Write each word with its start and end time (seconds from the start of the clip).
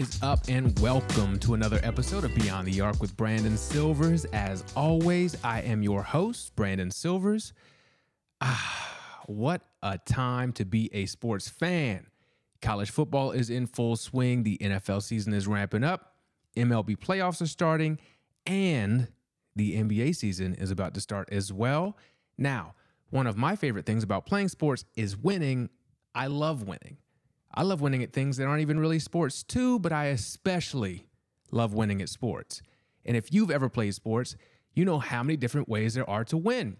Is 0.00 0.18
up, 0.22 0.38
and 0.48 0.78
welcome 0.78 1.38
to 1.40 1.52
another 1.52 1.78
episode 1.82 2.24
of 2.24 2.34
Beyond 2.34 2.66
the 2.66 2.80
Arc 2.80 3.02
with 3.02 3.14
Brandon 3.18 3.54
Silvers. 3.58 4.24
As 4.32 4.64
always, 4.74 5.36
I 5.44 5.60
am 5.60 5.82
your 5.82 6.02
host, 6.02 6.56
Brandon 6.56 6.90
Silvers. 6.90 7.52
Ah, 8.40 9.20
what 9.26 9.60
a 9.82 9.98
time 9.98 10.54
to 10.54 10.64
be 10.64 10.88
a 10.94 11.04
sports 11.04 11.50
fan. 11.50 12.06
College 12.62 12.90
football 12.90 13.32
is 13.32 13.50
in 13.50 13.66
full 13.66 13.94
swing, 13.94 14.42
the 14.42 14.56
NFL 14.62 15.02
season 15.02 15.34
is 15.34 15.46
ramping 15.46 15.84
up, 15.84 16.14
MLB 16.56 16.96
playoffs 16.96 17.42
are 17.42 17.46
starting, 17.46 17.98
and 18.46 19.06
the 19.54 19.74
NBA 19.74 20.16
season 20.16 20.54
is 20.54 20.70
about 20.70 20.94
to 20.94 21.02
start 21.02 21.28
as 21.30 21.52
well. 21.52 21.98
Now, 22.38 22.72
one 23.10 23.26
of 23.26 23.36
my 23.36 23.54
favorite 23.54 23.84
things 23.84 24.02
about 24.02 24.24
playing 24.24 24.48
sports 24.48 24.86
is 24.96 25.14
winning. 25.14 25.68
I 26.14 26.28
love 26.28 26.62
winning. 26.62 26.96
I 27.52 27.62
love 27.62 27.80
winning 27.80 28.02
at 28.02 28.12
things 28.12 28.36
that 28.36 28.46
aren't 28.46 28.62
even 28.62 28.78
really 28.78 28.98
sports 28.98 29.42
too, 29.42 29.78
but 29.78 29.92
I 29.92 30.06
especially 30.06 31.06
love 31.50 31.74
winning 31.74 32.00
at 32.00 32.08
sports. 32.08 32.62
And 33.04 33.16
if 33.16 33.32
you've 33.32 33.50
ever 33.50 33.68
played 33.68 33.94
sports, 33.94 34.36
you 34.74 34.84
know 34.84 34.98
how 34.98 35.22
many 35.22 35.36
different 35.36 35.68
ways 35.68 35.94
there 35.94 36.08
are 36.08 36.24
to 36.24 36.36
win. 36.36 36.76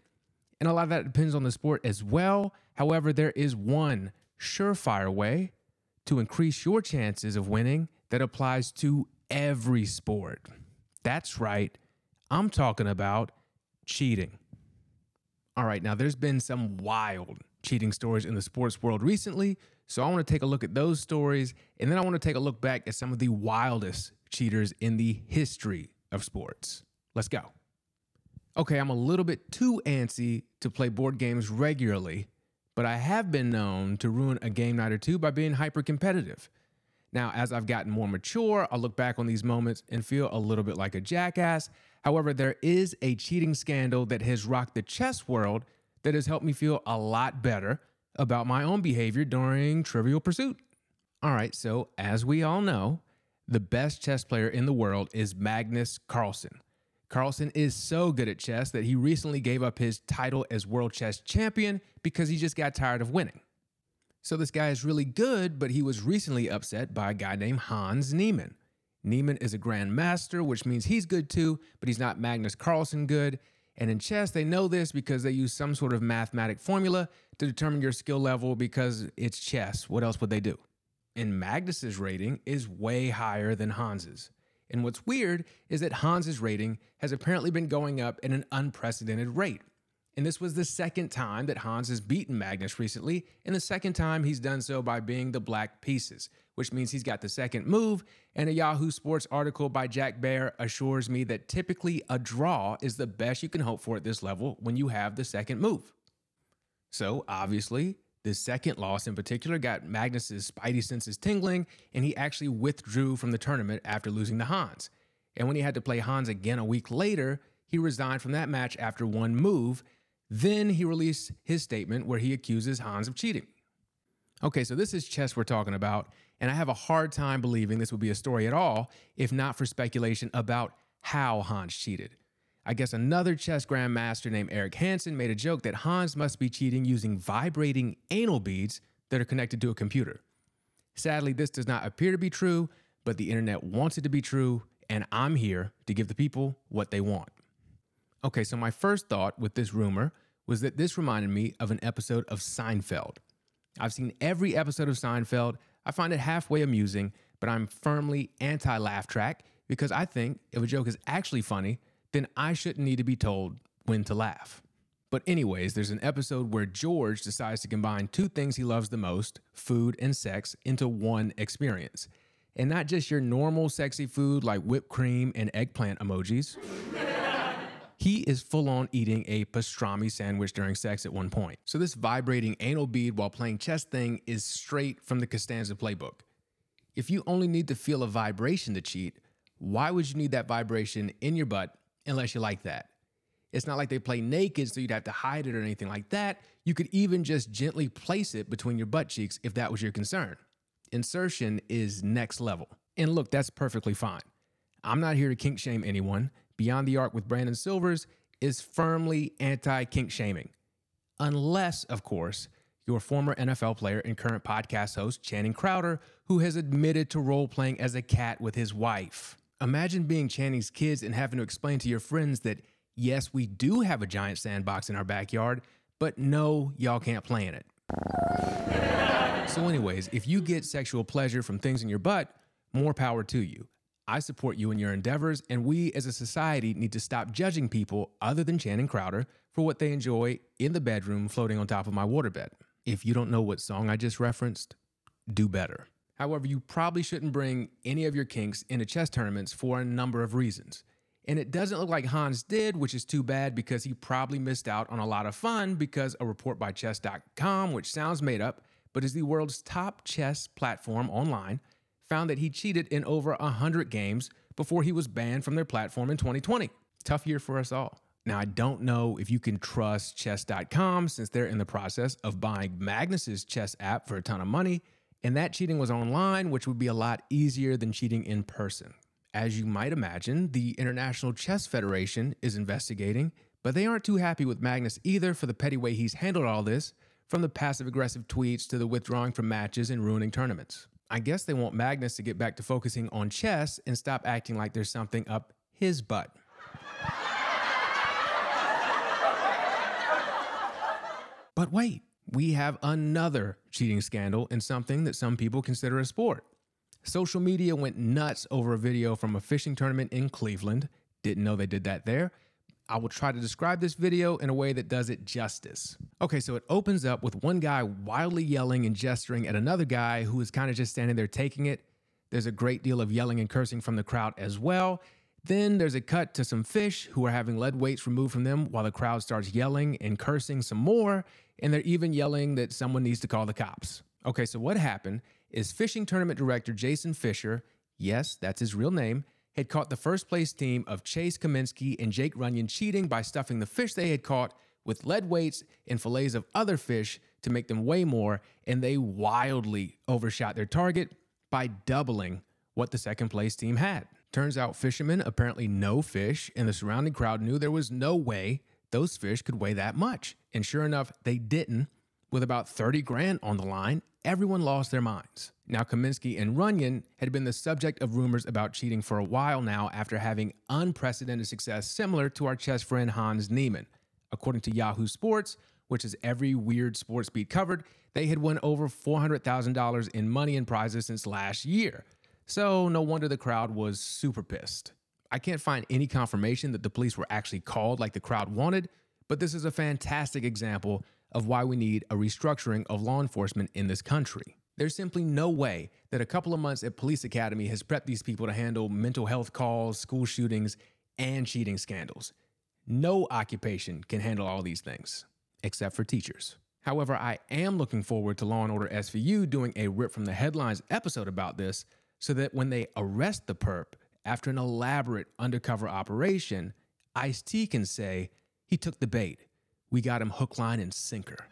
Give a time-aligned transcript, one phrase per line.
[0.61, 2.55] And a lot of that depends on the sport as well.
[2.75, 5.53] However, there is one surefire way
[6.07, 10.41] to increase your chances of winning that applies to every sport.
[11.03, 11.77] That's right.
[12.31, 13.33] I'm talking about
[13.87, 14.39] cheating.
[15.57, 19.59] All right, now there's been some wild cheating stories in the sports world recently,
[19.91, 22.21] so I want to take a look at those stories and then I want to
[22.21, 26.85] take a look back at some of the wildest cheaters in the history of sports.
[27.17, 27.41] Let's go.
[28.57, 32.29] Okay, I'm a little bit too antsy to play board games regularly,
[32.77, 35.83] but I have been known to ruin a game night or two by being hyper
[35.83, 36.49] competitive.
[37.13, 40.39] Now, as I've gotten more mature, I'll look back on these moments and feel a
[40.39, 41.69] little bit like a jackass.
[42.05, 45.65] However, there is a cheating scandal that has rocked the chess world
[46.05, 47.81] that has helped me feel a lot better
[48.21, 50.59] about my own behavior during Trivial Pursuit.
[51.23, 53.01] All right, so as we all know,
[53.49, 56.61] the best chess player in the world is Magnus Carlsen.
[57.09, 60.93] Carlsen is so good at chess that he recently gave up his title as world
[60.93, 63.41] chess champion because he just got tired of winning.
[64.21, 67.61] So this guy is really good, but he was recently upset by a guy named
[67.61, 68.55] Hans Niemann.
[69.03, 73.39] Niemann is a grandmaster, which means he's good too, but he's not Magnus Carlsen good.
[73.81, 77.47] And in chess, they know this because they use some sort of mathematic formula to
[77.47, 79.89] determine your skill level because it's chess.
[79.89, 80.59] What else would they do?
[81.17, 84.31] And Magnus's rating is way higher than Hans's.
[84.71, 89.31] And what's weird is that Hans's rating has apparently been going up at an unprecedented
[89.31, 89.63] rate.
[90.17, 93.93] And this was the second time that Hans has beaten Magnus recently, and the second
[93.93, 97.67] time he's done so by being the black pieces, which means he's got the second
[97.67, 98.05] move.
[98.35, 102.97] And a Yahoo Sports article by Jack Baer assures me that typically a draw is
[102.97, 105.93] the best you can hope for at this level when you have the second move.
[106.91, 112.49] So obviously, the second loss in particular got Magnus's spidey senses tingling, and he actually
[112.49, 114.91] withdrew from the tournament after losing to Hans.
[115.37, 118.49] And when he had to play Hans again a week later, he resigned from that
[118.49, 119.85] match after one move
[120.31, 123.49] then he released his statement where he accuses Hans of cheating.
[124.43, 126.09] Okay, so this is chess we're talking about,
[126.41, 129.33] and I have a hard time believing this would be a story at all if
[129.33, 132.17] not for speculation about how Hans cheated.
[132.65, 136.49] I guess another chess grandmaster named Eric Hansen made a joke that Hans must be
[136.49, 140.21] cheating using vibrating anal beads that are connected to a computer.
[140.95, 142.69] Sadly, this does not appear to be true,
[143.05, 146.59] but the internet wants it to be true, and I'm here to give the people
[146.69, 147.31] what they want.
[148.23, 150.13] Okay, so my first thought with this rumor
[150.47, 153.17] was that this reminded me of an episode of Seinfeld.
[153.79, 155.55] I've seen every episode of Seinfeld.
[155.87, 160.63] I find it halfway amusing, but I'm firmly anti laugh track because I think if
[160.63, 161.79] a joke is actually funny,
[162.13, 164.63] then I shouldn't need to be told when to laugh.
[165.11, 168.97] But, anyways, there's an episode where George decides to combine two things he loves the
[168.97, 172.07] most food and sex into one experience.
[172.55, 176.57] And not just your normal sexy food like whipped cream and eggplant emojis.
[178.01, 181.59] He is full on eating a pastrami sandwich during sex at one point.
[181.67, 186.21] So, this vibrating anal bead while playing chess thing is straight from the Costanza playbook.
[186.97, 189.19] If you only need to feel a vibration to cheat,
[189.59, 191.75] why would you need that vibration in your butt
[192.07, 192.89] unless you like that?
[193.53, 196.09] It's not like they play naked, so you'd have to hide it or anything like
[196.09, 196.41] that.
[196.65, 199.93] You could even just gently place it between your butt cheeks if that was your
[199.93, 200.37] concern.
[200.91, 202.69] Insertion is next level.
[202.97, 204.23] And look, that's perfectly fine.
[204.83, 206.31] I'm not here to kink shame anyone.
[206.61, 208.07] Beyond the Arc with Brandon Silvers
[208.43, 210.51] is firmly anti kink shaming.
[211.19, 212.49] Unless, of course,
[212.87, 217.49] your former NFL player and current podcast host, Channing Crowder, who has admitted to role
[217.49, 219.39] playing as a cat with his wife.
[219.63, 222.59] Imagine being Channing's kids and having to explain to your friends that,
[222.95, 225.63] yes, we do have a giant sandbox in our backyard,
[225.99, 227.65] but no, y'all can't play in it.
[229.49, 232.31] so, anyways, if you get sexual pleasure from things in your butt,
[232.75, 233.67] more power to you.
[234.11, 237.69] I support you in your endeavors, and we as a society need to stop judging
[237.69, 241.87] people other than Channing Crowder for what they enjoy in the bedroom floating on top
[241.87, 242.49] of my waterbed.
[242.85, 244.75] If you don't know what song I just referenced,
[245.33, 245.87] do better.
[246.17, 250.25] However, you probably shouldn't bring any of your kinks into chess tournaments for a number
[250.25, 250.83] of reasons.
[251.29, 254.67] And it doesn't look like Hans did, which is too bad because he probably missed
[254.67, 258.63] out on a lot of fun because a report by chess.com, which sounds made up,
[258.93, 261.61] but is the world's top chess platform online,
[262.11, 266.11] found that he cheated in over 100 games before he was banned from their platform
[266.11, 266.69] in 2020.
[267.05, 268.03] Tough year for us all.
[268.27, 272.41] Now, I don't know if you can trust chess.com since they're in the process of
[272.41, 274.83] buying Magnus's chess app for a ton of money,
[275.25, 278.93] and that cheating was online, which would be a lot easier than cheating in person.
[279.33, 284.45] As you might imagine, the International Chess Federation is investigating, but they aren't too happy
[284.45, 286.93] with Magnus either for the petty way he's handled all this,
[287.29, 290.89] from the passive aggressive tweets to the withdrawing from matches and ruining tournaments.
[291.11, 294.57] I guess they want Magnus to get back to focusing on chess and stop acting
[294.57, 296.31] like there's something up his butt.
[301.57, 306.45] but wait, we have another cheating scandal in something that some people consider a sport.
[307.03, 310.89] Social media went nuts over a video from a fishing tournament in Cleveland.
[311.25, 312.31] Didn't know they did that there.
[312.91, 315.97] I will try to describe this video in a way that does it justice.
[316.21, 320.25] Okay, so it opens up with one guy wildly yelling and gesturing at another guy
[320.25, 321.85] who is kind of just standing there taking it.
[322.31, 325.03] There's a great deal of yelling and cursing from the crowd as well.
[325.45, 328.71] Then there's a cut to some fish who are having lead weights removed from them
[328.73, 331.25] while the crowd starts yelling and cursing some more.
[331.61, 334.03] And they're even yelling that someone needs to call the cops.
[334.27, 337.63] Okay, so what happened is fishing tournament director Jason Fisher,
[337.99, 339.25] yes, that's his real name,
[339.61, 343.61] had caught the first place team of Chase Cominsky and Jake Runyan cheating by stuffing
[343.61, 344.55] the fish they had caught
[344.87, 348.97] with lead weights and fillets of other fish to make them weigh more, and they
[348.97, 351.13] wildly overshot their target
[351.51, 352.41] by doubling
[352.75, 354.07] what the second place team had.
[354.33, 358.63] Turns out fishermen apparently know fish, and the surrounding crowd knew there was no way
[358.93, 360.37] those fish could weigh that much.
[360.55, 361.89] And sure enough, they didn't.
[362.33, 365.51] With about 30 grand on the line, everyone lost their minds.
[365.67, 369.61] Now, Cominsky and Runyan had been the subject of rumors about cheating for a while
[369.61, 373.89] now after having unprecedented success similar to our chess friend Hans Niemann.
[374.31, 375.57] According to Yahoo Sports,
[375.89, 377.83] which is every weird sports beat covered,
[378.15, 382.05] they had won over $400,000 in money and prizes since last year.
[382.47, 384.93] So, no wonder the crowd was super pissed.
[385.33, 388.89] I can't find any confirmation that the police were actually called like the crowd wanted,
[389.27, 393.71] but this is a fantastic example of why we need a restructuring of law enforcement
[393.75, 394.57] in this country.
[394.77, 398.23] There's simply no way that a couple of months at Police Academy has prepped these
[398.23, 400.77] people to handle mental health calls, school shootings,
[401.19, 402.33] and cheating scandals.
[402.87, 405.27] No occupation can handle all these things,
[405.63, 406.57] except for teachers.
[406.81, 410.33] However, I am looking forward to Law and Order SVU doing a rip from the
[410.33, 411.85] headlines episode about this
[412.19, 413.93] so that when they arrest the perp
[414.25, 416.73] after an elaborate undercover operation,
[417.15, 418.31] Ice T can say,
[418.67, 419.41] he took the bait.
[419.91, 421.47] We got him hook, line, and sinker.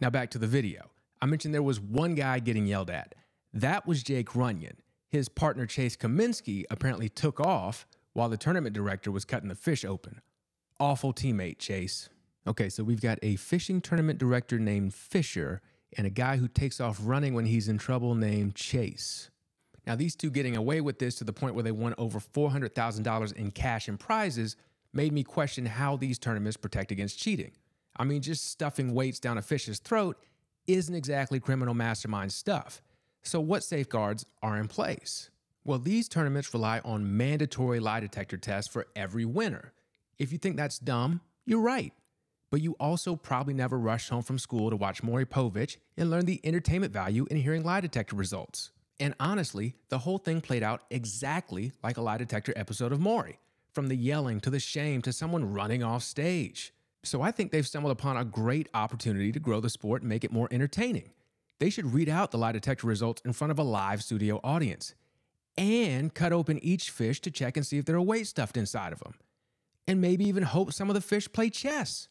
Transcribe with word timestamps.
now 0.00 0.10
back 0.10 0.30
to 0.30 0.38
the 0.38 0.46
video. 0.46 0.90
I 1.22 1.26
mentioned 1.26 1.54
there 1.54 1.62
was 1.62 1.80
one 1.80 2.14
guy 2.14 2.38
getting 2.38 2.66
yelled 2.66 2.90
at. 2.90 3.14
That 3.54 3.86
was 3.86 4.02
Jake 4.02 4.30
Runyan. 4.30 4.76
His 5.08 5.28
partner 5.28 5.64
Chase 5.66 5.96
Cominsky 5.96 6.64
apparently 6.70 7.08
took 7.08 7.40
off 7.40 7.86
while 8.12 8.28
the 8.28 8.36
tournament 8.36 8.74
director 8.74 9.10
was 9.10 9.24
cutting 9.24 9.48
the 9.48 9.54
fish 9.54 9.84
open. 9.84 10.20
Awful 10.78 11.14
teammate, 11.14 11.58
Chase. 11.58 12.10
Okay, 12.46 12.68
so 12.68 12.84
we've 12.84 13.00
got 13.00 13.18
a 13.22 13.36
fishing 13.36 13.80
tournament 13.80 14.18
director 14.18 14.58
named 14.58 14.92
Fisher 14.92 15.62
and 15.96 16.06
a 16.06 16.10
guy 16.10 16.36
who 16.36 16.48
takes 16.48 16.80
off 16.80 16.98
running 17.02 17.34
when 17.34 17.46
he's 17.46 17.68
in 17.68 17.78
trouble 17.78 18.14
named 18.14 18.54
Chase. 18.54 19.30
Now, 19.86 19.94
these 19.94 20.16
two 20.16 20.30
getting 20.30 20.56
away 20.56 20.80
with 20.80 20.98
this 20.98 21.14
to 21.16 21.24
the 21.24 21.32
point 21.32 21.54
where 21.54 21.62
they 21.62 21.72
won 21.72 21.94
over 21.96 22.18
$400,000 22.18 23.32
in 23.34 23.50
cash 23.52 23.88
and 23.88 23.98
prizes 23.98 24.56
made 24.92 25.12
me 25.12 25.22
question 25.22 25.66
how 25.66 25.96
these 25.96 26.18
tournaments 26.18 26.56
protect 26.56 26.90
against 26.90 27.18
cheating. 27.18 27.52
I 27.96 28.04
mean, 28.04 28.20
just 28.20 28.50
stuffing 28.50 28.94
weights 28.94 29.20
down 29.20 29.38
a 29.38 29.42
fish's 29.42 29.78
throat 29.78 30.18
isn't 30.66 30.94
exactly 30.94 31.38
criminal 31.38 31.74
mastermind 31.74 32.32
stuff. 32.32 32.82
So, 33.22 33.40
what 33.40 33.62
safeguards 33.62 34.26
are 34.42 34.58
in 34.58 34.68
place? 34.68 35.30
Well, 35.64 35.78
these 35.78 36.08
tournaments 36.08 36.52
rely 36.54 36.80
on 36.84 37.16
mandatory 37.16 37.80
lie 37.80 38.00
detector 38.00 38.36
tests 38.36 38.72
for 38.72 38.86
every 38.94 39.24
winner. 39.24 39.72
If 40.18 40.32
you 40.32 40.38
think 40.38 40.56
that's 40.56 40.78
dumb, 40.78 41.20
you're 41.44 41.60
right. 41.60 41.92
But 42.50 42.60
you 42.60 42.76
also 42.78 43.16
probably 43.16 43.54
never 43.54 43.78
rushed 43.78 44.08
home 44.08 44.22
from 44.22 44.38
school 44.38 44.70
to 44.70 44.76
watch 44.76 45.02
Maury 45.02 45.26
Povich 45.26 45.76
and 45.96 46.10
learn 46.10 46.24
the 46.24 46.40
entertainment 46.44 46.92
value 46.92 47.26
in 47.30 47.36
hearing 47.36 47.64
lie 47.64 47.80
detector 47.80 48.14
results. 48.14 48.70
And 48.98 49.14
honestly, 49.20 49.74
the 49.88 49.98
whole 49.98 50.18
thing 50.18 50.40
played 50.40 50.62
out 50.62 50.82
exactly 50.90 51.72
like 51.82 51.96
a 51.96 52.00
lie 52.00 52.16
detector 52.16 52.52
episode 52.56 52.92
of 52.92 53.00
Maury, 53.00 53.38
from 53.72 53.88
the 53.88 53.96
yelling 53.96 54.40
to 54.40 54.50
the 54.50 54.60
shame 54.60 55.02
to 55.02 55.12
someone 55.12 55.52
running 55.52 55.82
off 55.82 56.02
stage. 56.02 56.72
So 57.04 57.22
I 57.22 57.30
think 57.30 57.52
they've 57.52 57.66
stumbled 57.66 57.92
upon 57.92 58.16
a 58.16 58.24
great 58.24 58.68
opportunity 58.74 59.32
to 59.32 59.38
grow 59.38 59.60
the 59.60 59.70
sport 59.70 60.02
and 60.02 60.08
make 60.08 60.24
it 60.24 60.32
more 60.32 60.48
entertaining. 60.50 61.10
They 61.58 61.70
should 61.70 61.94
read 61.94 62.08
out 62.08 62.30
the 62.30 62.38
lie 62.38 62.52
detector 62.52 62.86
results 62.86 63.22
in 63.24 63.32
front 63.32 63.50
of 63.50 63.58
a 63.58 63.62
live 63.62 64.02
studio 64.02 64.40
audience 64.42 64.94
and 65.58 66.12
cut 66.12 66.32
open 66.32 66.62
each 66.62 66.90
fish 66.90 67.20
to 67.20 67.30
check 67.30 67.56
and 67.56 67.66
see 67.66 67.78
if 67.78 67.84
there 67.84 67.96
are 67.96 68.02
weight 68.02 68.26
stuffed 68.26 68.56
inside 68.56 68.92
of 68.92 69.00
them. 69.00 69.14
And 69.86 70.00
maybe 70.00 70.24
even 70.24 70.42
hope 70.42 70.72
some 70.72 70.90
of 70.90 70.94
the 70.94 71.00
fish 71.00 71.30
play 71.32 71.48
chess. 71.48 72.08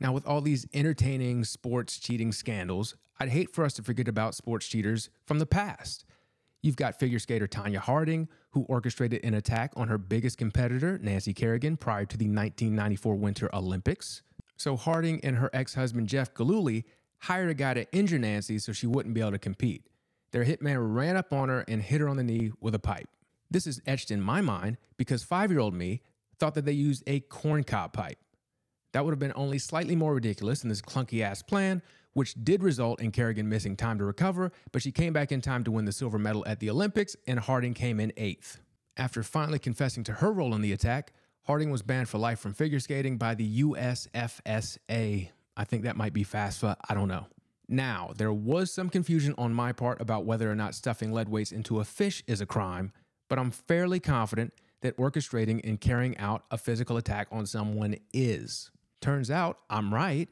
Now, 0.00 0.12
with 0.12 0.26
all 0.26 0.40
these 0.40 0.66
entertaining 0.72 1.44
sports 1.44 1.98
cheating 1.98 2.32
scandals, 2.32 2.96
I'd 3.20 3.28
hate 3.28 3.54
for 3.54 3.64
us 3.64 3.74
to 3.74 3.82
forget 3.82 4.08
about 4.08 4.34
sports 4.34 4.66
cheaters 4.66 5.10
from 5.26 5.38
the 5.38 5.46
past. 5.46 6.06
You've 6.62 6.76
got 6.76 6.98
figure 6.98 7.18
skater 7.18 7.46
Tonya 7.46 7.76
Harding, 7.76 8.28
who 8.50 8.62
orchestrated 8.62 9.22
an 9.24 9.34
attack 9.34 9.72
on 9.76 9.88
her 9.88 9.98
biggest 9.98 10.38
competitor, 10.38 10.98
Nancy 10.98 11.34
Kerrigan, 11.34 11.76
prior 11.76 12.06
to 12.06 12.16
the 12.16 12.26
1994 12.26 13.14
Winter 13.14 13.54
Olympics. 13.54 14.22
So, 14.56 14.76
Harding 14.76 15.20
and 15.22 15.36
her 15.36 15.50
ex 15.52 15.74
husband, 15.74 16.08
Jeff 16.08 16.34
Gillooly, 16.34 16.84
hired 17.18 17.50
a 17.50 17.54
guy 17.54 17.74
to 17.74 17.92
injure 17.92 18.18
Nancy 18.18 18.58
so 18.58 18.72
she 18.72 18.86
wouldn't 18.86 19.14
be 19.14 19.20
able 19.20 19.32
to 19.32 19.38
compete. 19.38 19.86
Their 20.32 20.44
hitman 20.44 20.94
ran 20.94 21.16
up 21.16 21.32
on 21.32 21.48
her 21.48 21.64
and 21.68 21.82
hit 21.82 22.00
her 22.00 22.08
on 22.08 22.16
the 22.16 22.24
knee 22.24 22.52
with 22.60 22.74
a 22.74 22.78
pipe. 22.78 23.08
This 23.50 23.66
is 23.66 23.82
etched 23.86 24.10
in 24.10 24.20
my 24.20 24.40
mind 24.40 24.78
because 24.96 25.22
five 25.22 25.50
year 25.50 25.60
old 25.60 25.74
me 25.74 26.02
thought 26.38 26.54
that 26.54 26.64
they 26.64 26.72
used 26.72 27.02
a 27.06 27.20
corncob 27.20 27.92
pipe. 27.92 28.18
That 28.92 29.04
would 29.04 29.12
have 29.12 29.18
been 29.18 29.32
only 29.36 29.58
slightly 29.58 29.94
more 29.94 30.14
ridiculous 30.14 30.60
than 30.60 30.68
this 30.68 30.82
clunky 30.82 31.22
ass 31.22 31.42
plan, 31.42 31.82
which 32.12 32.34
did 32.42 32.62
result 32.62 33.00
in 33.00 33.12
Kerrigan 33.12 33.48
missing 33.48 33.76
time 33.76 33.98
to 33.98 34.04
recover, 34.04 34.50
but 34.72 34.82
she 34.82 34.90
came 34.90 35.12
back 35.12 35.30
in 35.30 35.40
time 35.40 35.62
to 35.64 35.70
win 35.70 35.84
the 35.84 35.92
silver 35.92 36.18
medal 36.18 36.44
at 36.46 36.58
the 36.60 36.70
Olympics, 36.70 37.14
and 37.26 37.38
Harding 37.38 37.74
came 37.74 38.00
in 38.00 38.12
eighth. 38.16 38.60
After 38.96 39.22
finally 39.22 39.58
confessing 39.58 40.02
to 40.04 40.14
her 40.14 40.32
role 40.32 40.54
in 40.54 40.60
the 40.60 40.72
attack, 40.72 41.12
Harding 41.44 41.70
was 41.70 41.82
banned 41.82 42.08
for 42.08 42.18
life 42.18 42.40
from 42.40 42.52
figure 42.52 42.80
skating 42.80 43.16
by 43.16 43.34
the 43.34 43.62
USFSA. 43.62 45.30
I 45.56 45.64
think 45.64 45.84
that 45.84 45.96
might 45.96 46.12
be 46.12 46.24
FASFA, 46.24 46.76
I 46.88 46.94
don't 46.94 47.08
know. 47.08 47.26
Now, 47.68 48.10
there 48.16 48.32
was 48.32 48.72
some 48.72 48.90
confusion 48.90 49.34
on 49.38 49.54
my 49.54 49.72
part 49.72 50.00
about 50.00 50.24
whether 50.24 50.50
or 50.50 50.56
not 50.56 50.74
stuffing 50.74 51.12
lead 51.12 51.28
weights 51.28 51.52
into 51.52 51.78
a 51.78 51.84
fish 51.84 52.22
is 52.26 52.40
a 52.40 52.46
crime, 52.46 52.92
but 53.28 53.38
I'm 53.38 53.52
fairly 53.52 54.00
confident 54.00 54.52
that 54.80 54.96
orchestrating 54.96 55.60
and 55.62 55.80
carrying 55.80 56.18
out 56.18 56.44
a 56.50 56.58
physical 56.58 56.96
attack 56.96 57.28
on 57.30 57.46
someone 57.46 57.96
is. 58.12 58.70
Turns 59.00 59.30
out 59.30 59.58
I'm 59.70 59.94
right, 59.94 60.28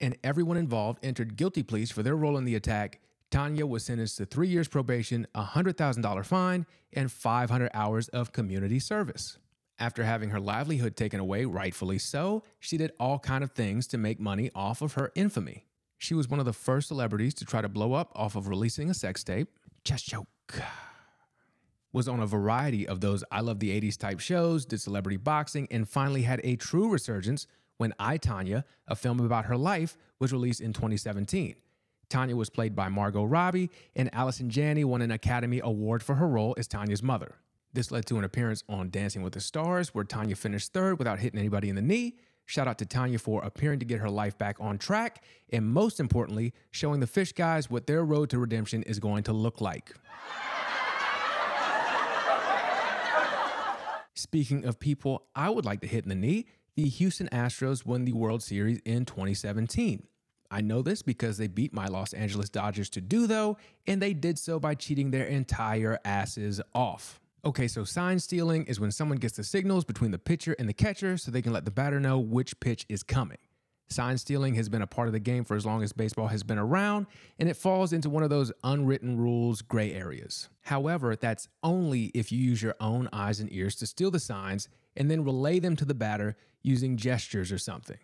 and 0.00 0.16
everyone 0.24 0.56
involved 0.56 0.98
entered 1.02 1.36
guilty 1.36 1.62
pleas 1.62 1.90
for 1.90 2.02
their 2.02 2.16
role 2.16 2.36
in 2.36 2.44
the 2.44 2.56
attack. 2.56 3.00
Tonya 3.30 3.68
was 3.68 3.84
sentenced 3.84 4.16
to 4.16 4.26
three 4.26 4.48
years 4.48 4.66
probation, 4.66 5.26
a 5.34 5.44
$100,000 5.44 6.26
fine, 6.26 6.66
and 6.92 7.12
500 7.12 7.70
hours 7.72 8.08
of 8.08 8.32
community 8.32 8.80
service. 8.80 9.38
After 9.78 10.04
having 10.04 10.30
her 10.30 10.40
livelihood 10.40 10.96
taken 10.96 11.20
away, 11.20 11.44
rightfully 11.44 11.98
so, 11.98 12.42
she 12.58 12.76
did 12.76 12.92
all 12.98 13.18
kind 13.18 13.44
of 13.44 13.52
things 13.52 13.86
to 13.88 13.98
make 13.98 14.20
money 14.20 14.50
off 14.54 14.82
of 14.82 14.94
her 14.94 15.12
infamy. 15.14 15.66
She 15.96 16.12
was 16.12 16.28
one 16.28 16.40
of 16.40 16.46
the 16.46 16.52
first 16.52 16.88
celebrities 16.88 17.34
to 17.34 17.44
try 17.44 17.62
to 17.62 17.68
blow 17.68 17.92
up 17.92 18.10
off 18.14 18.34
of 18.34 18.48
releasing 18.48 18.90
a 18.90 18.94
sex 18.94 19.22
tape. 19.22 19.48
Chest 19.84 20.08
joke. 20.08 20.26
Was 21.92 22.08
on 22.08 22.20
a 22.20 22.26
variety 22.26 22.86
of 22.86 23.00
those 23.00 23.24
I 23.30 23.40
Love 23.40 23.58
the 23.58 23.78
80s 23.80 23.96
type 23.96 24.20
shows, 24.20 24.64
did 24.64 24.80
celebrity 24.80 25.16
boxing, 25.16 25.66
and 25.70 25.88
finally 25.88 26.22
had 26.22 26.40
a 26.44 26.56
true 26.56 26.88
resurgence 26.88 27.46
when 27.80 27.94
I, 27.98 28.18
Tonya, 28.18 28.64
a 28.86 28.94
film 28.94 29.20
about 29.20 29.46
her 29.46 29.56
life, 29.56 29.96
was 30.18 30.34
released 30.34 30.60
in 30.60 30.74
2017. 30.74 31.54
Tonya 32.10 32.34
was 32.34 32.50
played 32.50 32.76
by 32.76 32.90
Margot 32.90 33.24
Robbie, 33.24 33.70
and 33.96 34.14
Allison 34.14 34.50
Janney 34.50 34.84
won 34.84 35.00
an 35.00 35.10
Academy 35.10 35.62
Award 35.64 36.02
for 36.02 36.16
her 36.16 36.28
role 36.28 36.54
as 36.58 36.68
Tonya's 36.68 37.02
mother. 37.02 37.36
This 37.72 37.90
led 37.90 38.04
to 38.06 38.18
an 38.18 38.24
appearance 38.24 38.62
on 38.68 38.90
Dancing 38.90 39.22
with 39.22 39.32
the 39.32 39.40
Stars, 39.40 39.94
where 39.94 40.04
Tonya 40.04 40.36
finished 40.36 40.74
third 40.74 40.98
without 40.98 41.20
hitting 41.20 41.40
anybody 41.40 41.70
in 41.70 41.74
the 41.76 41.80
knee. 41.80 42.16
Shout 42.44 42.68
out 42.68 42.76
to 42.78 42.84
Tonya 42.84 43.18
for 43.18 43.42
appearing 43.42 43.78
to 43.78 43.86
get 43.86 44.00
her 44.00 44.10
life 44.10 44.36
back 44.36 44.58
on 44.60 44.76
track, 44.76 45.24
and 45.50 45.66
most 45.66 46.00
importantly, 46.00 46.52
showing 46.72 47.00
the 47.00 47.06
fish 47.06 47.32
guys 47.32 47.70
what 47.70 47.86
their 47.86 48.04
road 48.04 48.28
to 48.28 48.38
redemption 48.38 48.82
is 48.82 48.98
going 48.98 49.22
to 49.22 49.32
look 49.32 49.62
like. 49.62 49.94
Speaking 54.14 54.66
of 54.66 54.78
people 54.78 55.28
I 55.34 55.48
would 55.48 55.64
like 55.64 55.80
to 55.80 55.86
hit 55.86 56.04
in 56.04 56.10
the 56.10 56.14
knee, 56.14 56.44
the 56.82 56.88
Houston 56.88 57.28
Astros 57.28 57.84
won 57.84 58.06
the 58.06 58.14
World 58.14 58.42
Series 58.42 58.78
in 58.86 59.04
2017. 59.04 60.06
I 60.50 60.62
know 60.62 60.80
this 60.80 61.02
because 61.02 61.36
they 61.36 61.46
beat 61.46 61.74
my 61.74 61.84
Los 61.88 62.14
Angeles 62.14 62.48
Dodgers 62.48 62.88
to 62.90 63.02
do 63.02 63.26
though, 63.26 63.58
and 63.86 64.00
they 64.00 64.14
did 64.14 64.38
so 64.38 64.58
by 64.58 64.74
cheating 64.74 65.10
their 65.10 65.26
entire 65.26 65.98
asses 66.06 66.58
off. 66.74 67.20
Okay, 67.44 67.68
so 67.68 67.84
sign 67.84 68.18
stealing 68.18 68.64
is 68.64 68.80
when 68.80 68.92
someone 68.92 69.18
gets 69.18 69.36
the 69.36 69.44
signals 69.44 69.84
between 69.84 70.10
the 70.10 70.18
pitcher 70.18 70.56
and 70.58 70.66
the 70.70 70.72
catcher 70.72 71.18
so 71.18 71.30
they 71.30 71.42
can 71.42 71.52
let 71.52 71.66
the 71.66 71.70
batter 71.70 72.00
know 72.00 72.18
which 72.18 72.58
pitch 72.60 72.86
is 72.88 73.02
coming. 73.02 73.36
Sign 73.92 74.16
stealing 74.18 74.54
has 74.54 74.68
been 74.68 74.82
a 74.82 74.86
part 74.86 75.08
of 75.08 75.12
the 75.12 75.18
game 75.18 75.44
for 75.44 75.56
as 75.56 75.66
long 75.66 75.82
as 75.82 75.92
baseball 75.92 76.28
has 76.28 76.44
been 76.44 76.58
around, 76.58 77.06
and 77.40 77.48
it 77.48 77.56
falls 77.56 77.92
into 77.92 78.08
one 78.08 78.22
of 78.22 78.30
those 78.30 78.52
unwritten 78.62 79.18
rules 79.18 79.62
gray 79.62 79.92
areas. 79.92 80.48
However, 80.62 81.16
that's 81.16 81.48
only 81.64 82.04
if 82.14 82.30
you 82.30 82.38
use 82.38 82.62
your 82.62 82.76
own 82.78 83.08
eyes 83.12 83.40
and 83.40 83.52
ears 83.52 83.74
to 83.76 83.86
steal 83.86 84.12
the 84.12 84.20
signs 84.20 84.68
and 84.96 85.10
then 85.10 85.24
relay 85.24 85.58
them 85.58 85.74
to 85.74 85.84
the 85.84 85.94
batter 85.94 86.36
using 86.62 86.96
gestures 86.96 87.50
or 87.50 87.58
something. 87.58 87.98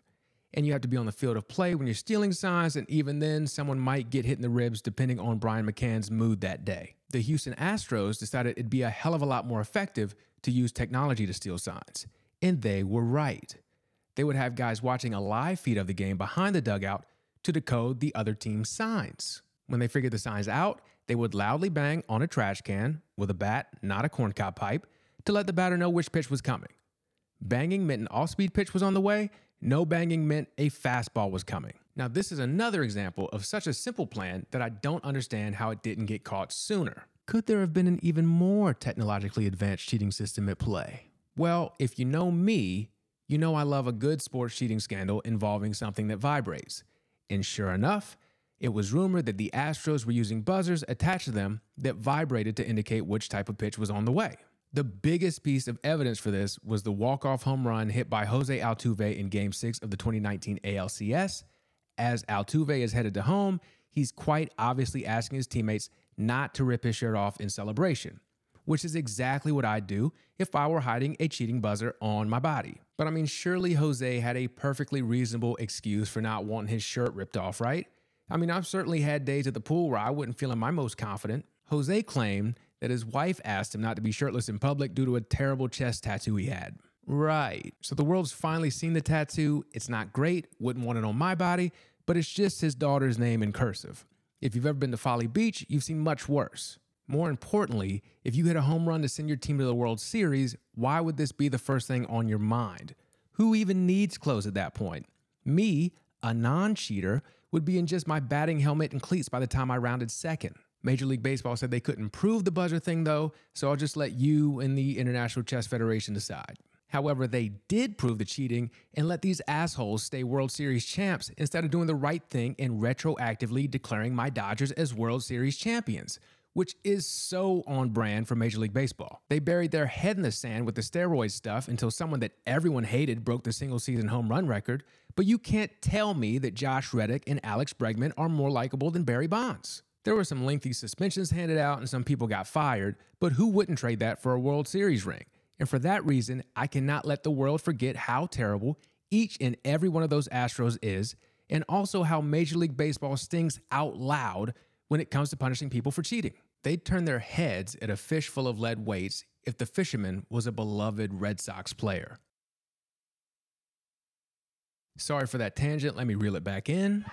And 0.54 0.66
you 0.66 0.72
have 0.72 0.82
to 0.82 0.88
be 0.88 0.96
on 0.96 1.06
the 1.06 1.12
field 1.12 1.36
of 1.36 1.46
play 1.46 1.76
when 1.76 1.86
you're 1.86 1.94
stealing 1.94 2.32
signs, 2.32 2.74
and 2.74 2.90
even 2.90 3.20
then, 3.20 3.46
someone 3.46 3.78
might 3.78 4.10
get 4.10 4.24
hit 4.24 4.38
in 4.38 4.42
the 4.42 4.48
ribs 4.48 4.82
depending 4.82 5.20
on 5.20 5.38
Brian 5.38 5.70
McCann's 5.70 6.10
mood 6.10 6.40
that 6.40 6.64
day. 6.64 6.96
The 7.10 7.20
Houston 7.20 7.54
Astros 7.54 8.18
decided 8.18 8.52
it'd 8.52 8.70
be 8.70 8.82
a 8.82 8.90
hell 8.90 9.14
of 9.14 9.22
a 9.22 9.26
lot 9.26 9.46
more 9.46 9.60
effective 9.60 10.16
to 10.42 10.50
use 10.50 10.72
technology 10.72 11.26
to 11.26 11.32
steal 11.32 11.58
signs. 11.58 12.08
And 12.42 12.62
they 12.62 12.82
were 12.82 13.04
right 13.04 13.54
they 14.16 14.24
would 14.24 14.36
have 14.36 14.56
guys 14.56 14.82
watching 14.82 15.14
a 15.14 15.20
live 15.20 15.60
feed 15.60 15.78
of 15.78 15.86
the 15.86 15.94
game 15.94 16.16
behind 16.16 16.54
the 16.54 16.60
dugout 16.60 17.04
to 17.44 17.52
decode 17.52 18.00
the 18.00 18.14
other 18.14 18.34
team's 18.34 18.68
signs. 18.68 19.42
When 19.68 19.78
they 19.78 19.88
figured 19.88 20.12
the 20.12 20.18
signs 20.18 20.48
out, 20.48 20.80
they 21.06 21.14
would 21.14 21.34
loudly 21.34 21.68
bang 21.68 22.02
on 22.08 22.22
a 22.22 22.26
trash 22.26 22.62
can 22.62 23.02
with 23.16 23.30
a 23.30 23.34
bat, 23.34 23.68
not 23.82 24.04
a 24.04 24.08
corncob 24.08 24.56
pipe, 24.56 24.86
to 25.24 25.32
let 25.32 25.46
the 25.46 25.52
batter 25.52 25.76
know 25.76 25.90
which 25.90 26.12
pitch 26.12 26.30
was 26.30 26.40
coming. 26.40 26.70
Banging 27.40 27.86
meant 27.86 28.00
an 28.00 28.08
off 28.08 28.30
speed 28.30 28.54
pitch 28.54 28.72
was 28.72 28.82
on 28.82 28.94
the 28.94 29.00
way, 29.00 29.30
no 29.60 29.84
banging 29.84 30.26
meant 30.26 30.48
a 30.58 30.70
fastball 30.70 31.30
was 31.30 31.44
coming. 31.44 31.74
Now, 31.94 32.08
this 32.08 32.30
is 32.30 32.38
another 32.38 32.82
example 32.82 33.28
of 33.32 33.46
such 33.46 33.66
a 33.66 33.72
simple 33.72 34.06
plan 34.06 34.46
that 34.50 34.62
I 34.62 34.68
don't 34.68 35.04
understand 35.04 35.56
how 35.56 35.70
it 35.70 35.82
didn't 35.82 36.06
get 36.06 36.24
caught 36.24 36.52
sooner. 36.52 37.06
Could 37.26 37.46
there 37.46 37.60
have 37.60 37.72
been 37.72 37.86
an 37.86 37.98
even 38.02 38.26
more 38.26 38.74
technologically 38.74 39.46
advanced 39.46 39.88
cheating 39.88 40.10
system 40.10 40.48
at 40.48 40.58
play? 40.58 41.10
Well, 41.36 41.74
if 41.78 41.98
you 41.98 42.04
know 42.04 42.30
me, 42.30 42.90
you 43.26 43.38
know 43.38 43.54
I 43.54 43.62
love 43.62 43.86
a 43.86 43.92
good 43.92 44.22
sports 44.22 44.54
cheating 44.56 44.80
scandal 44.80 45.20
involving 45.20 45.74
something 45.74 46.08
that 46.08 46.18
vibrates. 46.18 46.84
And 47.28 47.44
sure 47.44 47.72
enough, 47.72 48.16
it 48.58 48.70
was 48.70 48.92
rumored 48.92 49.26
that 49.26 49.36
the 49.36 49.50
Astros 49.52 50.06
were 50.06 50.12
using 50.12 50.42
buzzers 50.42 50.84
attached 50.88 51.26
to 51.26 51.30
them 51.32 51.60
that 51.78 51.96
vibrated 51.96 52.56
to 52.56 52.66
indicate 52.66 53.06
which 53.06 53.28
type 53.28 53.48
of 53.48 53.58
pitch 53.58 53.78
was 53.78 53.90
on 53.90 54.04
the 54.04 54.12
way. 54.12 54.36
The 54.72 54.84
biggest 54.84 55.42
piece 55.42 55.68
of 55.68 55.78
evidence 55.84 56.18
for 56.18 56.30
this 56.30 56.58
was 56.60 56.82
the 56.82 56.92
walk-off 56.92 57.42
home 57.42 57.66
run 57.66 57.88
hit 57.88 58.08
by 58.08 58.24
Jose 58.24 58.58
Altuve 58.58 59.16
in 59.16 59.28
Game 59.28 59.52
6 59.52 59.78
of 59.80 59.90
the 59.90 59.96
2019 59.96 60.60
ALCS. 60.64 61.44
As 61.98 62.22
Altuve 62.24 62.80
is 62.80 62.92
headed 62.92 63.14
to 63.14 63.22
home, 63.22 63.60
he's 63.88 64.12
quite 64.12 64.52
obviously 64.58 65.06
asking 65.06 65.36
his 65.36 65.46
teammates 65.46 65.88
not 66.16 66.54
to 66.54 66.64
rip 66.64 66.84
his 66.84 66.96
shirt 66.96 67.16
off 67.16 67.40
in 67.40 67.48
celebration 67.48 68.20
which 68.66 68.84
is 68.84 68.94
exactly 68.94 69.50
what 69.50 69.64
I'd 69.64 69.86
do 69.86 70.12
if 70.38 70.54
I 70.54 70.66
were 70.66 70.80
hiding 70.80 71.16
a 71.18 71.28
cheating 71.28 71.60
buzzer 71.62 71.94
on 72.00 72.28
my 72.28 72.38
body. 72.38 72.82
But 72.98 73.06
I 73.06 73.10
mean, 73.10 73.26
surely 73.26 73.74
Jose 73.74 74.20
had 74.20 74.36
a 74.36 74.48
perfectly 74.48 75.02
reasonable 75.02 75.56
excuse 75.56 76.08
for 76.08 76.20
not 76.20 76.44
wanting 76.44 76.68
his 76.68 76.82
shirt 76.82 77.12
ripped 77.14 77.36
off, 77.36 77.60
right? 77.60 77.86
I 78.30 78.36
mean, 78.36 78.50
I've 78.50 78.66
certainly 78.66 79.02
had 79.02 79.24
days 79.24 79.46
at 79.46 79.54
the 79.54 79.60
pool 79.60 79.90
where 79.90 80.00
I 80.00 80.10
wasn't 80.10 80.38
feeling 80.38 80.58
my 80.58 80.70
most 80.70 80.96
confident. 80.96 81.44
Jose 81.66 82.02
claimed 82.04 82.58
that 82.80 82.90
his 82.90 83.04
wife 83.04 83.40
asked 83.44 83.74
him 83.74 83.80
not 83.80 83.96
to 83.96 84.02
be 84.02 84.12
shirtless 84.12 84.48
in 84.48 84.58
public 84.58 84.94
due 84.94 85.04
to 85.04 85.16
a 85.16 85.20
terrible 85.20 85.68
chest 85.68 86.04
tattoo 86.04 86.36
he 86.36 86.46
had. 86.46 86.78
Right. 87.06 87.74
So 87.82 87.94
the 87.94 88.04
world's 88.04 88.32
finally 88.32 88.70
seen 88.70 88.92
the 88.92 89.00
tattoo. 89.00 89.64
It's 89.72 89.88
not 89.88 90.12
great, 90.12 90.48
wouldn't 90.58 90.84
want 90.84 90.98
it 90.98 91.04
on 91.04 91.16
my 91.16 91.34
body, 91.34 91.72
but 92.04 92.16
it's 92.16 92.28
just 92.28 92.60
his 92.60 92.74
daughter's 92.74 93.18
name 93.18 93.42
in 93.42 93.52
cursive. 93.52 94.04
If 94.40 94.54
you've 94.54 94.66
ever 94.66 94.78
been 94.78 94.90
to 94.90 94.96
Folly 94.96 95.26
Beach, 95.26 95.64
you've 95.68 95.84
seen 95.84 96.00
much 96.00 96.28
worse. 96.28 96.78
More 97.08 97.30
importantly, 97.30 98.02
if 98.24 98.34
you 98.34 98.44
hit 98.46 98.56
a 98.56 98.62
home 98.62 98.88
run 98.88 99.02
to 99.02 99.08
send 99.08 99.28
your 99.28 99.36
team 99.36 99.58
to 99.58 99.64
the 99.64 99.74
World 99.74 100.00
Series, 100.00 100.56
why 100.74 101.00
would 101.00 101.16
this 101.16 101.32
be 101.32 101.48
the 101.48 101.58
first 101.58 101.86
thing 101.86 102.04
on 102.06 102.26
your 102.28 102.38
mind? 102.38 102.94
Who 103.32 103.54
even 103.54 103.86
needs 103.86 104.18
clothes 104.18 104.46
at 104.46 104.54
that 104.54 104.74
point? 104.74 105.06
Me, 105.44 105.92
a 106.22 106.34
non 106.34 106.74
cheater, 106.74 107.22
would 107.52 107.64
be 107.64 107.78
in 107.78 107.86
just 107.86 108.08
my 108.08 108.18
batting 108.18 108.60
helmet 108.60 108.92
and 108.92 109.00
cleats 109.00 109.28
by 109.28 109.38
the 109.38 109.46
time 109.46 109.70
I 109.70 109.76
rounded 109.76 110.10
second. 110.10 110.56
Major 110.82 111.06
League 111.06 111.22
Baseball 111.22 111.56
said 111.56 111.70
they 111.70 111.80
couldn't 111.80 112.10
prove 112.10 112.44
the 112.44 112.50
buzzer 112.50 112.78
thing 112.78 113.04
though, 113.04 113.32
so 113.54 113.68
I'll 113.68 113.76
just 113.76 113.96
let 113.96 114.12
you 114.12 114.60
and 114.60 114.76
the 114.76 114.98
International 114.98 115.44
Chess 115.44 115.66
Federation 115.66 116.14
decide. 116.14 116.58
However, 116.88 117.26
they 117.26 117.52
did 117.68 117.98
prove 117.98 118.18
the 118.18 118.24
cheating 118.24 118.70
and 118.94 119.08
let 119.08 119.22
these 119.22 119.42
assholes 119.48 120.04
stay 120.04 120.22
World 120.22 120.52
Series 120.52 120.86
champs 120.86 121.30
instead 121.36 121.64
of 121.64 121.70
doing 121.70 121.88
the 121.88 121.94
right 121.94 122.22
thing 122.30 122.54
and 122.58 122.80
retroactively 122.80 123.70
declaring 123.70 124.14
my 124.14 124.30
Dodgers 124.30 124.70
as 124.72 124.94
World 124.94 125.24
Series 125.24 125.56
champions 125.56 126.20
which 126.56 126.74
is 126.84 127.06
so 127.06 127.62
on 127.66 127.90
brand 127.90 128.26
for 128.26 128.34
Major 128.34 128.58
League 128.58 128.72
Baseball. 128.72 129.20
They 129.28 129.40
buried 129.40 129.72
their 129.72 129.84
head 129.84 130.16
in 130.16 130.22
the 130.22 130.32
sand 130.32 130.64
with 130.64 130.74
the 130.74 130.80
steroid 130.80 131.30
stuff 131.30 131.68
until 131.68 131.90
someone 131.90 132.20
that 132.20 132.32
everyone 132.46 132.84
hated 132.84 133.26
broke 133.26 133.44
the 133.44 133.52
single 133.52 133.78
season 133.78 134.08
home 134.08 134.30
run 134.30 134.46
record. 134.46 134.82
But 135.16 135.26
you 135.26 135.36
can't 135.36 135.70
tell 135.82 136.14
me 136.14 136.38
that 136.38 136.54
Josh 136.54 136.94
Reddick 136.94 137.24
and 137.26 137.40
Alex 137.44 137.74
Bregman 137.74 138.14
are 138.16 138.30
more 138.30 138.50
likable 138.50 138.90
than 138.90 139.04
Barry 139.04 139.26
Bonds. 139.26 139.82
There 140.04 140.14
were 140.14 140.24
some 140.24 140.46
lengthy 140.46 140.72
suspensions 140.72 141.30
handed 141.30 141.58
out 141.58 141.78
and 141.78 141.90
some 141.90 142.04
people 142.04 142.26
got 142.26 142.46
fired, 142.46 142.96
but 143.20 143.32
who 143.32 143.48
wouldn't 143.48 143.76
trade 143.76 143.98
that 143.98 144.22
for 144.22 144.32
a 144.32 144.40
World 144.40 144.66
Series 144.66 145.04
ring? 145.04 145.26
And 145.58 145.68
for 145.68 145.78
that 145.80 146.06
reason, 146.06 146.42
I 146.56 146.68
cannot 146.68 147.04
let 147.04 147.22
the 147.22 147.30
world 147.30 147.60
forget 147.60 147.96
how 147.96 148.24
terrible 148.24 148.78
each 149.10 149.36
and 149.42 149.58
every 149.62 149.90
one 149.90 150.02
of 150.02 150.08
those 150.08 150.26
Astros 150.28 150.78
is, 150.80 151.16
and 151.50 151.64
also 151.68 152.02
how 152.02 152.22
Major 152.22 152.56
League 152.56 152.78
Baseball 152.78 153.18
stings 153.18 153.60
out 153.70 153.98
loud 153.98 154.54
when 154.88 155.00
it 155.00 155.10
comes 155.10 155.30
to 155.30 155.36
punishing 155.36 155.70
people 155.70 155.92
for 155.92 156.02
cheating. 156.02 156.32
They'd 156.66 156.84
turn 156.84 157.04
their 157.04 157.20
heads 157.20 157.76
at 157.80 157.90
a 157.90 157.96
fish 157.96 158.26
full 158.26 158.48
of 158.48 158.58
lead 158.58 158.84
weights 158.84 159.24
if 159.44 159.56
the 159.56 159.66
fisherman 159.66 160.26
was 160.28 160.48
a 160.48 160.50
beloved 160.50 161.14
Red 161.14 161.40
Sox 161.40 161.72
player. 161.72 162.18
Sorry 164.98 165.28
for 165.28 165.38
that 165.38 165.54
tangent, 165.54 165.96
let 165.96 166.08
me 166.08 166.16
reel 166.16 166.34
it 166.34 166.42
back 166.42 166.68
in. 166.68 167.04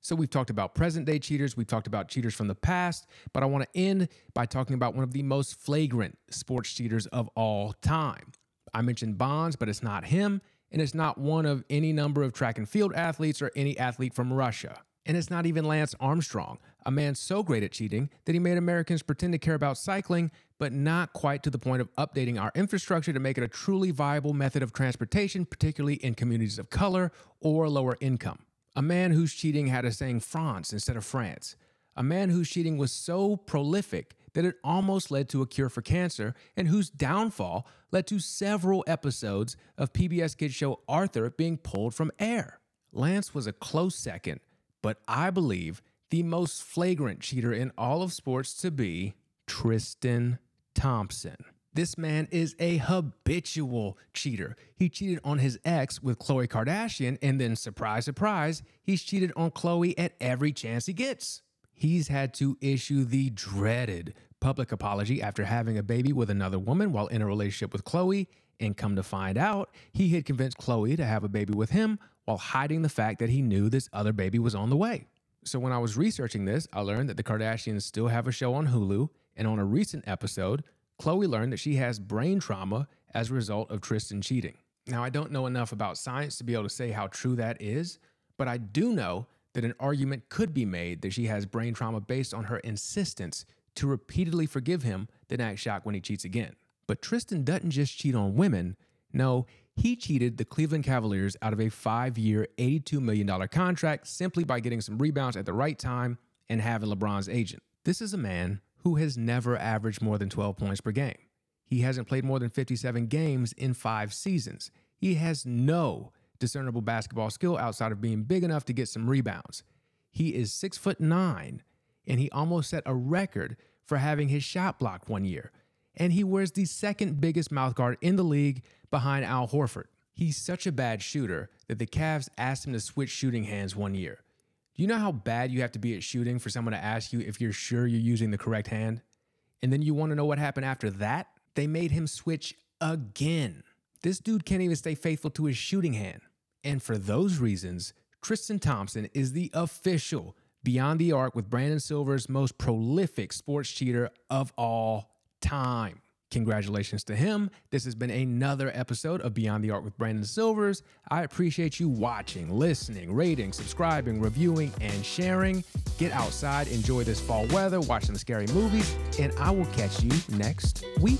So, 0.00 0.14
we've 0.14 0.30
talked 0.30 0.50
about 0.50 0.76
present 0.76 1.04
day 1.04 1.18
cheaters, 1.18 1.56
we've 1.56 1.66
talked 1.66 1.88
about 1.88 2.06
cheaters 2.06 2.34
from 2.34 2.46
the 2.46 2.54
past, 2.54 3.08
but 3.32 3.42
I 3.42 3.46
want 3.46 3.64
to 3.64 3.76
end 3.76 4.08
by 4.32 4.46
talking 4.46 4.74
about 4.74 4.94
one 4.94 5.02
of 5.02 5.12
the 5.12 5.24
most 5.24 5.56
flagrant 5.56 6.16
sports 6.30 6.72
cheaters 6.72 7.06
of 7.06 7.28
all 7.34 7.72
time. 7.82 8.30
I 8.72 8.82
mentioned 8.82 9.18
Bonds, 9.18 9.56
but 9.56 9.68
it's 9.68 9.82
not 9.82 10.04
him, 10.04 10.42
and 10.70 10.80
it's 10.80 10.94
not 10.94 11.18
one 11.18 11.44
of 11.44 11.64
any 11.68 11.92
number 11.92 12.22
of 12.22 12.32
track 12.32 12.56
and 12.56 12.68
field 12.68 12.92
athletes 12.94 13.42
or 13.42 13.50
any 13.56 13.76
athlete 13.76 14.14
from 14.14 14.32
Russia. 14.32 14.82
And 15.10 15.16
it's 15.16 15.28
not 15.28 15.44
even 15.44 15.64
Lance 15.64 15.92
Armstrong, 15.98 16.60
a 16.86 16.90
man 16.92 17.16
so 17.16 17.42
great 17.42 17.64
at 17.64 17.72
cheating 17.72 18.10
that 18.26 18.32
he 18.32 18.38
made 18.38 18.56
Americans 18.56 19.02
pretend 19.02 19.32
to 19.32 19.40
care 19.40 19.56
about 19.56 19.76
cycling, 19.76 20.30
but 20.56 20.72
not 20.72 21.12
quite 21.14 21.42
to 21.42 21.50
the 21.50 21.58
point 21.58 21.80
of 21.80 21.92
updating 21.96 22.40
our 22.40 22.52
infrastructure 22.54 23.12
to 23.12 23.18
make 23.18 23.36
it 23.36 23.42
a 23.42 23.48
truly 23.48 23.90
viable 23.90 24.34
method 24.34 24.62
of 24.62 24.72
transportation, 24.72 25.44
particularly 25.44 25.96
in 25.96 26.14
communities 26.14 26.60
of 26.60 26.70
color 26.70 27.10
or 27.40 27.68
lower 27.68 27.96
income. 28.00 28.38
A 28.76 28.82
man 28.82 29.10
whose 29.10 29.34
cheating 29.34 29.66
had 29.66 29.84
us 29.84 29.96
saying 29.96 30.20
France 30.20 30.72
instead 30.72 30.96
of 30.96 31.04
France. 31.04 31.56
A 31.96 32.04
man 32.04 32.30
whose 32.30 32.48
cheating 32.48 32.78
was 32.78 32.92
so 32.92 33.36
prolific 33.36 34.14
that 34.34 34.44
it 34.44 34.58
almost 34.62 35.10
led 35.10 35.28
to 35.30 35.42
a 35.42 35.46
cure 35.48 35.68
for 35.68 35.82
cancer 35.82 36.36
and 36.56 36.68
whose 36.68 36.88
downfall 36.88 37.66
led 37.90 38.06
to 38.06 38.20
several 38.20 38.84
episodes 38.86 39.56
of 39.76 39.92
PBS 39.92 40.36
Kids 40.36 40.54
show 40.54 40.82
Arthur 40.88 41.30
being 41.30 41.58
pulled 41.58 41.96
from 41.96 42.12
air. 42.20 42.60
Lance 42.92 43.34
was 43.34 43.48
a 43.48 43.52
close 43.52 43.96
second, 43.96 44.38
but 44.82 44.98
I 45.08 45.30
believe 45.30 45.82
the 46.10 46.22
most 46.22 46.62
flagrant 46.62 47.20
cheater 47.20 47.52
in 47.52 47.72
all 47.78 48.02
of 48.02 48.12
sports 48.12 48.54
to 48.62 48.70
be 48.70 49.14
Tristan 49.46 50.38
Thompson. 50.74 51.36
This 51.72 51.96
man 51.96 52.26
is 52.32 52.56
a 52.58 52.78
habitual 52.78 53.96
cheater. 54.12 54.56
He 54.74 54.88
cheated 54.88 55.20
on 55.22 55.38
his 55.38 55.58
ex 55.64 56.02
with 56.02 56.18
Khloe 56.18 56.48
Kardashian, 56.48 57.16
and 57.22 57.40
then, 57.40 57.54
surprise, 57.54 58.04
surprise, 58.04 58.62
he's 58.82 59.02
cheated 59.02 59.32
on 59.36 59.52
Khloe 59.52 59.94
at 59.96 60.14
every 60.20 60.52
chance 60.52 60.86
he 60.86 60.92
gets. 60.92 61.42
He's 61.72 62.08
had 62.08 62.34
to 62.34 62.58
issue 62.60 63.04
the 63.04 63.30
dreaded 63.30 64.14
public 64.40 64.72
apology 64.72 65.22
after 65.22 65.44
having 65.44 65.78
a 65.78 65.82
baby 65.82 66.12
with 66.12 66.28
another 66.28 66.58
woman 66.58 66.92
while 66.92 67.06
in 67.06 67.22
a 67.22 67.26
relationship 67.26 67.72
with 67.72 67.84
Khloe, 67.84 68.26
and 68.58 68.76
come 68.76 68.96
to 68.96 69.02
find 69.02 69.38
out, 69.38 69.70
he 69.92 70.10
had 70.10 70.24
convinced 70.24 70.58
Khloe 70.58 70.96
to 70.96 71.04
have 71.04 71.24
a 71.24 71.28
baby 71.28 71.54
with 71.54 71.70
him 71.70 71.98
while 72.24 72.38
hiding 72.38 72.82
the 72.82 72.88
fact 72.88 73.18
that 73.18 73.30
he 73.30 73.42
knew 73.42 73.68
this 73.68 73.88
other 73.92 74.12
baby 74.12 74.38
was 74.38 74.54
on 74.54 74.70
the 74.70 74.76
way. 74.76 75.06
So, 75.44 75.58
when 75.58 75.72
I 75.72 75.78
was 75.78 75.96
researching 75.96 76.44
this, 76.44 76.68
I 76.72 76.80
learned 76.80 77.08
that 77.08 77.16
the 77.16 77.22
Kardashians 77.22 77.82
still 77.82 78.08
have 78.08 78.26
a 78.26 78.32
show 78.32 78.54
on 78.54 78.68
Hulu, 78.68 79.08
and 79.36 79.48
on 79.48 79.58
a 79.58 79.64
recent 79.64 80.06
episode, 80.06 80.64
Khloe 81.00 81.26
learned 81.26 81.52
that 81.52 81.58
she 81.58 81.76
has 81.76 81.98
brain 81.98 82.40
trauma 82.40 82.86
as 83.14 83.30
a 83.30 83.34
result 83.34 83.70
of 83.70 83.80
Tristan 83.80 84.20
cheating. 84.20 84.58
Now, 84.86 85.02
I 85.02 85.08
don't 85.08 85.32
know 85.32 85.46
enough 85.46 85.72
about 85.72 85.98
science 85.98 86.36
to 86.38 86.44
be 86.44 86.52
able 86.52 86.64
to 86.64 86.68
say 86.68 86.90
how 86.90 87.06
true 87.06 87.36
that 87.36 87.60
is, 87.60 87.98
but 88.36 88.48
I 88.48 88.58
do 88.58 88.92
know 88.92 89.26
that 89.54 89.64
an 89.64 89.74
argument 89.80 90.28
could 90.28 90.52
be 90.52 90.64
made 90.64 91.02
that 91.02 91.12
she 91.12 91.26
has 91.26 91.46
brain 91.46 91.74
trauma 91.74 92.00
based 92.00 92.34
on 92.34 92.44
her 92.44 92.58
insistence 92.58 93.44
to 93.76 93.86
repeatedly 93.86 94.46
forgive 94.46 94.82
him, 94.82 95.08
then 95.28 95.40
act 95.40 95.58
shocked 95.58 95.86
when 95.86 95.94
he 95.94 96.00
cheats 96.00 96.24
again. 96.24 96.54
But 96.86 97.02
Tristan 97.02 97.44
doesn't 97.44 97.70
just 97.70 97.96
cheat 97.96 98.14
on 98.14 98.34
women. 98.34 98.76
No, 99.12 99.46
he 99.80 99.96
cheated 99.96 100.36
the 100.36 100.44
Cleveland 100.44 100.84
Cavaliers 100.84 101.38
out 101.40 101.54
of 101.54 101.60
a 101.60 101.70
five 101.70 102.18
year, 102.18 102.46
$82 102.58 103.00
million 103.00 103.48
contract 103.48 104.06
simply 104.06 104.44
by 104.44 104.60
getting 104.60 104.82
some 104.82 104.98
rebounds 104.98 105.38
at 105.38 105.46
the 105.46 105.54
right 105.54 105.78
time 105.78 106.18
and 106.50 106.60
having 106.60 106.90
LeBron's 106.90 107.30
agent. 107.30 107.62
This 107.84 108.02
is 108.02 108.12
a 108.12 108.18
man 108.18 108.60
who 108.82 108.96
has 108.96 109.16
never 109.16 109.56
averaged 109.56 110.02
more 110.02 110.18
than 110.18 110.28
12 110.28 110.58
points 110.58 110.82
per 110.82 110.90
game. 110.90 111.16
He 111.64 111.80
hasn't 111.80 112.08
played 112.08 112.24
more 112.24 112.38
than 112.38 112.50
57 112.50 113.06
games 113.06 113.54
in 113.54 113.72
five 113.72 114.12
seasons. 114.12 114.70
He 114.98 115.14
has 115.14 115.46
no 115.46 116.12
discernible 116.38 116.82
basketball 116.82 117.30
skill 117.30 117.56
outside 117.56 117.90
of 117.90 118.02
being 118.02 118.24
big 118.24 118.44
enough 118.44 118.66
to 118.66 118.74
get 118.74 118.88
some 118.88 119.08
rebounds. 119.08 119.62
He 120.10 120.34
is 120.34 120.52
six 120.52 120.76
foot 120.76 121.00
nine, 121.00 121.62
and 122.06 122.20
he 122.20 122.30
almost 122.32 122.68
set 122.68 122.82
a 122.84 122.94
record 122.94 123.56
for 123.82 123.96
having 123.96 124.28
his 124.28 124.44
shot 124.44 124.78
blocked 124.78 125.08
one 125.08 125.24
year. 125.24 125.52
And 125.96 126.12
he 126.12 126.24
wears 126.24 126.52
the 126.52 126.64
second 126.64 127.20
biggest 127.20 127.50
mouthguard 127.50 127.96
in 128.00 128.16
the 128.16 128.22
league 128.22 128.62
behind 128.90 129.24
Al 129.24 129.48
Horford. 129.48 129.86
He's 130.12 130.36
such 130.36 130.66
a 130.66 130.72
bad 130.72 131.02
shooter 131.02 131.50
that 131.68 131.78
the 131.78 131.86
Cavs 131.86 132.28
asked 132.36 132.66
him 132.66 132.72
to 132.72 132.80
switch 132.80 133.10
shooting 133.10 133.44
hands 133.44 133.74
one 133.74 133.94
year. 133.94 134.18
Do 134.74 134.82
you 134.82 134.88
know 134.88 134.98
how 134.98 135.12
bad 135.12 135.50
you 135.50 135.60
have 135.62 135.72
to 135.72 135.78
be 135.78 135.96
at 135.96 136.02
shooting 136.02 136.38
for 136.38 136.50
someone 136.50 136.72
to 136.72 136.82
ask 136.82 137.12
you 137.12 137.20
if 137.20 137.40
you're 137.40 137.52
sure 137.52 137.86
you're 137.86 138.00
using 138.00 138.30
the 138.30 138.38
correct 138.38 138.68
hand? 138.68 139.02
And 139.62 139.72
then 139.72 139.82
you 139.82 139.94
want 139.94 140.10
to 140.10 140.16
know 140.16 140.24
what 140.24 140.38
happened 140.38 140.64
after 140.64 140.90
that? 140.90 141.26
They 141.54 141.66
made 141.66 141.90
him 141.90 142.06
switch 142.06 142.54
again. 142.80 143.62
This 144.02 144.18
dude 144.18 144.46
can't 144.46 144.62
even 144.62 144.76
stay 144.76 144.94
faithful 144.94 145.30
to 145.30 145.46
his 145.46 145.56
shooting 145.56 145.94
hand. 145.94 146.22
And 146.64 146.82
for 146.82 146.96
those 146.96 147.38
reasons, 147.38 147.92
Tristan 148.22 148.58
Thompson 148.58 149.08
is 149.12 149.32
the 149.32 149.50
official 149.52 150.36
Beyond 150.62 151.00
the 151.00 151.12
Arc 151.12 151.34
with 151.34 151.48
Brandon 151.48 151.80
Silver's 151.80 152.28
most 152.28 152.58
prolific 152.58 153.32
sports 153.32 153.70
cheater 153.70 154.10
of 154.28 154.52
all 154.58 155.10
time. 155.40 156.02
Congratulations 156.30 157.02
to 157.04 157.16
him. 157.16 157.50
This 157.70 157.84
has 157.84 157.96
been 157.96 158.10
another 158.10 158.70
episode 158.72 159.20
of 159.20 159.34
Beyond 159.34 159.64
the 159.64 159.70
Arc 159.72 159.82
with 159.82 159.98
Brandon 159.98 160.24
Silvers. 160.24 160.82
I 161.10 161.24
appreciate 161.24 161.80
you 161.80 161.88
watching, 161.88 162.50
listening, 162.50 163.12
rating, 163.12 163.52
subscribing, 163.52 164.20
reviewing, 164.20 164.72
and 164.80 165.04
sharing. 165.04 165.64
Get 165.98 166.12
outside, 166.12 166.68
enjoy 166.68 167.02
this 167.02 167.20
fall 167.20 167.46
weather, 167.48 167.80
watch 167.80 168.04
some 168.04 168.16
scary 168.16 168.46
movies, 168.54 168.94
and 169.18 169.32
I 169.40 169.50
will 169.50 169.66
catch 169.66 170.04
you 170.04 170.12
next 170.28 170.84
week. 171.00 171.18